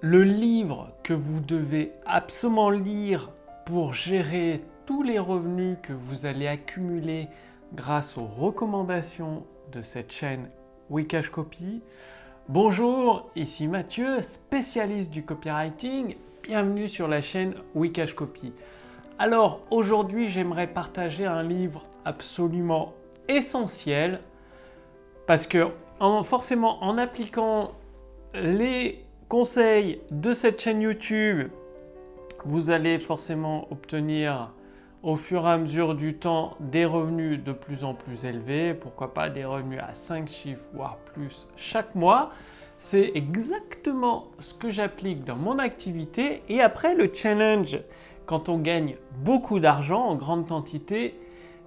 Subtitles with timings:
[0.00, 3.32] le livre que vous devez absolument lire
[3.66, 7.26] pour gérer tous les revenus que vous allez accumuler
[7.74, 10.50] grâce aux recommandations de cette chaîne
[10.88, 11.82] Wikash Copy.
[12.48, 16.14] Bonjour, ici Mathieu, spécialiste du copywriting.
[16.44, 18.52] Bienvenue sur la chaîne Wikash Copy.
[19.18, 22.94] Alors aujourd'hui, j'aimerais partager un livre absolument
[23.26, 24.20] essentiel
[25.26, 25.66] parce que
[26.22, 27.72] forcément en appliquant
[28.32, 31.48] les conseils de cette chaîne YouTube,
[32.44, 34.54] vous allez forcément obtenir
[35.02, 39.12] au fur et à mesure du temps des revenus de plus en plus élevés, pourquoi
[39.12, 42.30] pas des revenus à 5 chiffres, voire plus chaque mois.
[42.78, 46.42] C'est exactement ce que j'applique dans mon activité.
[46.48, 47.78] Et après, le challenge,
[48.24, 51.18] quand on gagne beaucoup d'argent en grande quantité,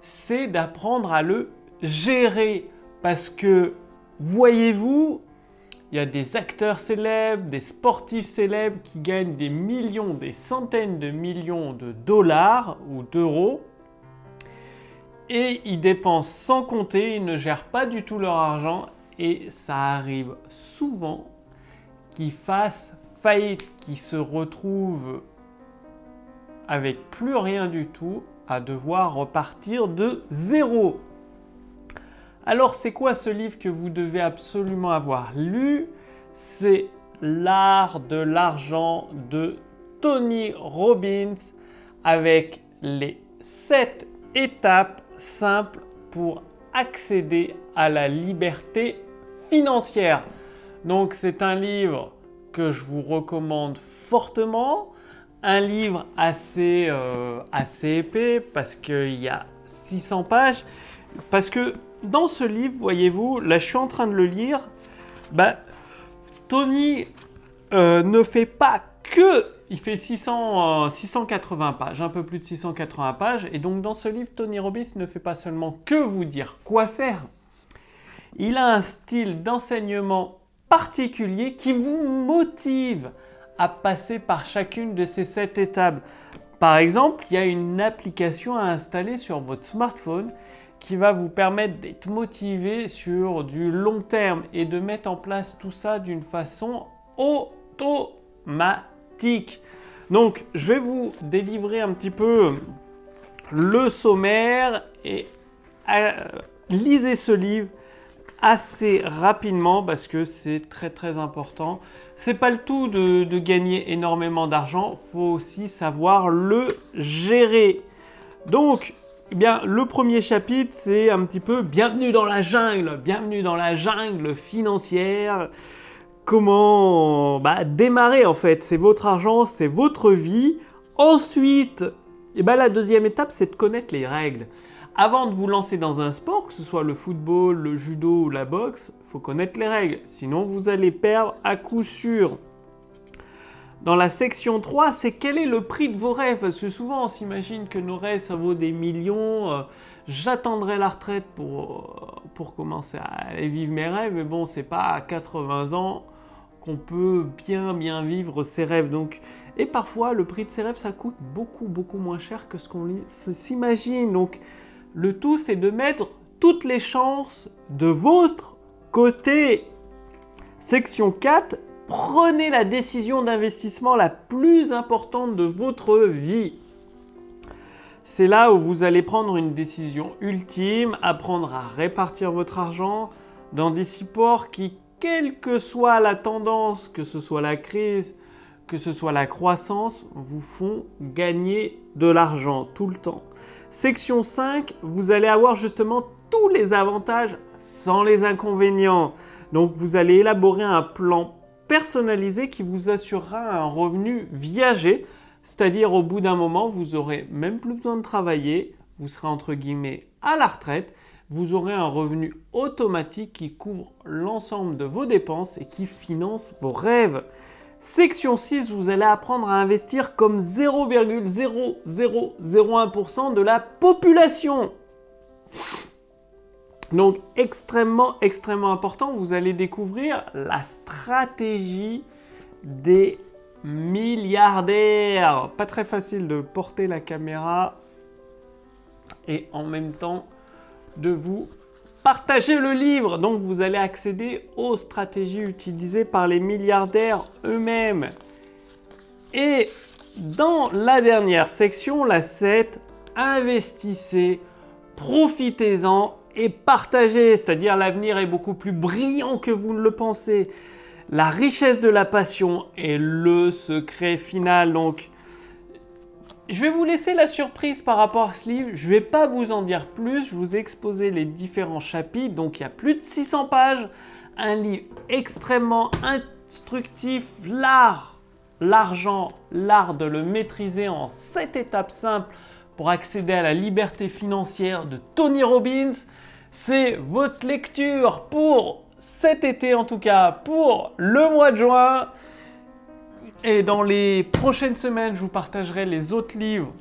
[0.02, 1.52] c'est d'apprendre à le
[1.84, 2.70] gérer.
[3.02, 3.74] Parce que,
[4.20, 5.22] voyez-vous,
[5.92, 11.00] il y a des acteurs célèbres, des sportifs célèbres qui gagnent des millions, des centaines
[11.00, 13.62] de millions de dollars ou d'euros.
[15.30, 18.88] Et ils dépensent sans compter, ils ne gèrent pas du tout leur argent.
[19.20, 21.26] Et ça arrive souvent
[22.12, 25.22] qu'ils fassent faillite, qu'ils se retrouvent
[26.70, 31.02] avec plus rien du tout à devoir repartir de zéro.
[32.46, 35.88] Alors c'est quoi ce livre que vous devez absolument avoir lu?
[36.34, 36.88] C'est
[37.24, 39.58] L'art de l'argent de
[40.02, 41.36] Tony Robbins
[42.04, 46.42] avec les 7 étapes simples pour
[46.74, 49.00] accéder à la liberté
[49.52, 50.24] financière.
[50.84, 52.12] Donc c'est un livre
[52.52, 54.92] que je vous recommande fortement,
[55.44, 60.66] un livre assez, euh, assez épais parce qu'il y a 600 pages,
[61.30, 61.74] parce que
[62.04, 64.70] dans ce livre, voyez-vous, là je suis en train de le lire,
[65.32, 65.58] bah,
[66.48, 67.06] Tony
[67.74, 72.46] euh, ne fait pas que, il fait 600, 680 euh, pages, un peu plus de
[72.46, 76.26] 680 pages, et donc dans ce livre, Tony Robbins ne fait pas seulement que vous
[76.26, 77.24] dire quoi faire,
[78.38, 80.40] il a un style d'enseignement
[80.70, 83.12] particulier qui vous motive
[83.58, 86.02] à passer par chacune de ces sept étapes.
[86.60, 90.32] Par exemple, il y a une application à installer sur votre smartphone
[90.82, 95.56] qui va vous permettre d'être motivé sur du long terme et de mettre en place
[95.60, 96.88] tout ça d'une façon
[97.18, 99.62] automatique.
[100.10, 102.52] Donc, je vais vous délivrer un petit peu
[103.52, 105.28] le sommaire et
[105.90, 106.12] euh,
[106.70, 107.70] lisez ce livre
[108.42, 111.80] assez rapidement parce que c'est très très important.
[112.16, 117.82] C'est pas le tout de, de gagner énormément d'argent, faut aussi savoir le gérer.
[118.48, 118.96] Donc,
[119.32, 123.56] eh bien, le premier chapitre, c'est un petit peu bienvenue dans la jungle, bienvenue dans
[123.56, 125.50] la jungle financière.
[126.26, 128.62] Comment bah, démarrer en fait?
[128.62, 130.58] C'est votre argent, c'est votre vie.
[130.98, 131.86] Ensuite,
[132.36, 134.48] eh ben, la deuxième étape, c'est de connaître les règles.
[134.96, 138.30] Avant de vous lancer dans un sport, que ce soit le football, le judo ou
[138.30, 140.00] la boxe, faut connaître les règles.
[140.04, 142.38] Sinon, vous allez perdre à coup sûr.
[143.84, 146.38] Dans la section 3, c'est quel est le prix de vos rêves?
[146.38, 149.52] Parce que souvent on s'imagine que nos rêves ça vaut des millions.
[149.52, 149.64] Euh,
[150.08, 154.14] j'attendrai la retraite pour, euh, pour commencer à vivre mes rêves.
[154.14, 156.06] Mais bon, c'est pas à 80 ans
[156.62, 158.92] qu'on peut bien bien vivre ses rêves.
[158.92, 159.20] Donc,
[159.58, 162.70] et parfois le prix de ses rêves ça coûte beaucoup beaucoup moins cher que ce
[162.70, 164.14] qu'on s'imagine.
[164.14, 164.40] Donc
[164.94, 168.58] le tout c'est de mettre toutes les chances de votre
[168.92, 169.66] côté.
[170.60, 171.56] Section 4,
[171.92, 176.54] prenez la décision d'investissement la plus importante de votre vie.
[178.06, 183.10] C'est là où vous allez prendre une décision ultime, apprendre à répartir votre argent
[183.52, 188.16] dans des supports qui, quelle que soit la tendance, que ce soit la crise,
[188.68, 193.22] que ce soit la croissance, vous font gagner de l'argent tout le temps.
[193.70, 199.12] Section 5, vous allez avoir justement tous les avantages sans les inconvénients.
[199.52, 201.36] Donc vous allez élaborer un plan
[201.72, 205.06] personnalisé qui vous assurera un revenu viager,
[205.42, 209.54] c'est-à-dire au bout d'un moment, vous aurez même plus besoin de travailler, vous serez entre
[209.54, 210.94] guillemets à la retraite,
[211.30, 216.74] vous aurez un revenu automatique qui couvre l'ensemble de vos dépenses et qui finance vos
[216.74, 217.24] rêves.
[217.80, 224.74] Section 6, vous allez apprendre à investir comme 0,0001% de la population.
[226.92, 232.04] Donc extrêmement, extrêmement important, vous allez découvrir la stratégie
[232.64, 233.18] des
[233.64, 235.52] milliardaires.
[235.58, 237.76] Pas très facile de porter la caméra
[239.28, 240.26] et en même temps
[240.98, 241.48] de vous
[242.04, 243.18] partagez le livre.
[243.18, 248.10] Donc vous allez accéder aux stratégies utilisées par les milliardaires eux-mêmes.
[249.34, 249.70] Et
[250.18, 252.80] dans la dernière section, la 7,
[253.16, 254.42] investissez,
[254.96, 257.38] profitez-en et partagez.
[257.38, 260.50] C'est-à-dire l'avenir est beaucoup plus brillant que vous ne le pensez.
[261.10, 264.72] La richesse de la passion est le secret final.
[264.72, 265.10] Donc,
[266.50, 268.70] je vais vous laisser la surprise par rapport à ce livre.
[268.74, 270.30] Je ne vais pas vous en dire plus.
[270.30, 272.36] Je vous ai les différents chapitres.
[272.36, 273.88] Donc, il y a plus de 600 pages.
[274.38, 277.26] Un livre extrêmement instructif.
[277.46, 278.20] L'art,
[278.60, 282.34] l'argent, l'art de le maîtriser en 7 étapes simples
[282.78, 285.92] pour accéder à la liberté financière de Tony Robbins.
[286.52, 292.10] C'est votre lecture pour cet été en tout cas, pour le mois de juin.
[293.46, 296.74] Et dans les prochaines semaines, je vous partagerai les autres livres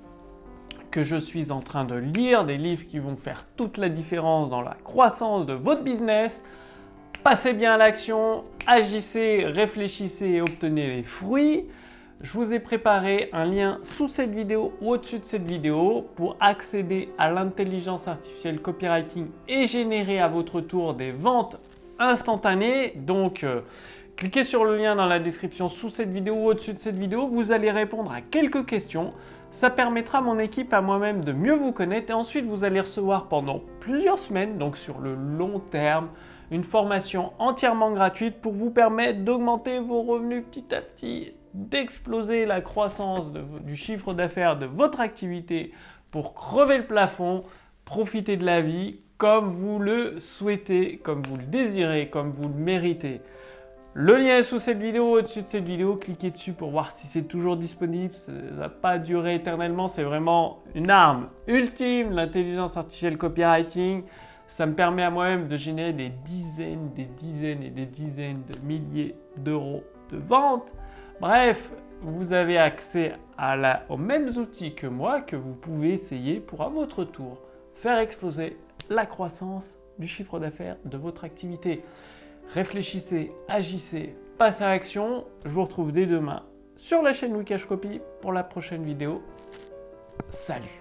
[0.91, 4.51] que je suis en train de lire, des livres qui vont faire toute la différence
[4.51, 6.43] dans la croissance de votre business.
[7.23, 11.67] Passez bien à l'action, agissez, réfléchissez et obtenez les fruits.
[12.23, 16.37] Je vous ai préparé un lien sous cette vidéo ou au-dessus de cette vidéo pour
[16.39, 21.59] accéder à l'intelligence artificielle copywriting et générer à votre tour des ventes
[21.99, 22.93] instantanées.
[22.95, 23.63] Donc, euh,
[24.17, 27.27] cliquez sur le lien dans la description sous cette vidéo ou au-dessus de cette vidéo.
[27.27, 29.15] Vous allez répondre à quelques questions.
[29.51, 32.11] Ça permettra à mon équipe, à moi-même, de mieux vous connaître.
[32.11, 36.11] Et ensuite, vous allez recevoir pendant plusieurs semaines, donc sur le long terme,
[36.51, 42.61] une formation entièrement gratuite pour vous permettre d'augmenter vos revenus petit à petit d'exploser la
[42.61, 45.73] croissance du chiffre d'affaires de votre activité
[46.11, 47.45] pour crever le plafond,
[47.85, 52.55] profiter de la vie comme vous le souhaitez, comme vous le désirez, comme vous le
[52.55, 53.21] méritez.
[53.93, 57.09] Le lien est sous cette vidéo, au-dessus de cette vidéo, cliquez dessus pour voir si
[57.09, 58.15] c'est toujours disponible.
[58.15, 64.05] Ça ne va pas durer éternellement, c'est vraiment une arme ultime, l'intelligence artificielle copywriting.
[64.47, 68.67] Ça me permet à moi-même de générer des dizaines, des dizaines et des dizaines de
[68.67, 69.83] milliers d'euros
[70.13, 70.73] de ventes
[71.21, 71.71] Bref,
[72.01, 73.13] vous avez accès
[73.91, 77.43] aux mêmes outils que moi que vous pouvez essayer pour à votre tour
[77.75, 78.57] faire exploser
[78.89, 81.83] la croissance du chiffre d'affaires de votre activité.
[82.55, 85.27] Réfléchissez, agissez, passez à l'action.
[85.45, 86.43] Je vous retrouve dès demain
[86.77, 89.23] sur la chaîne Wikash Copy pour la prochaine vidéo.
[90.31, 90.81] Salut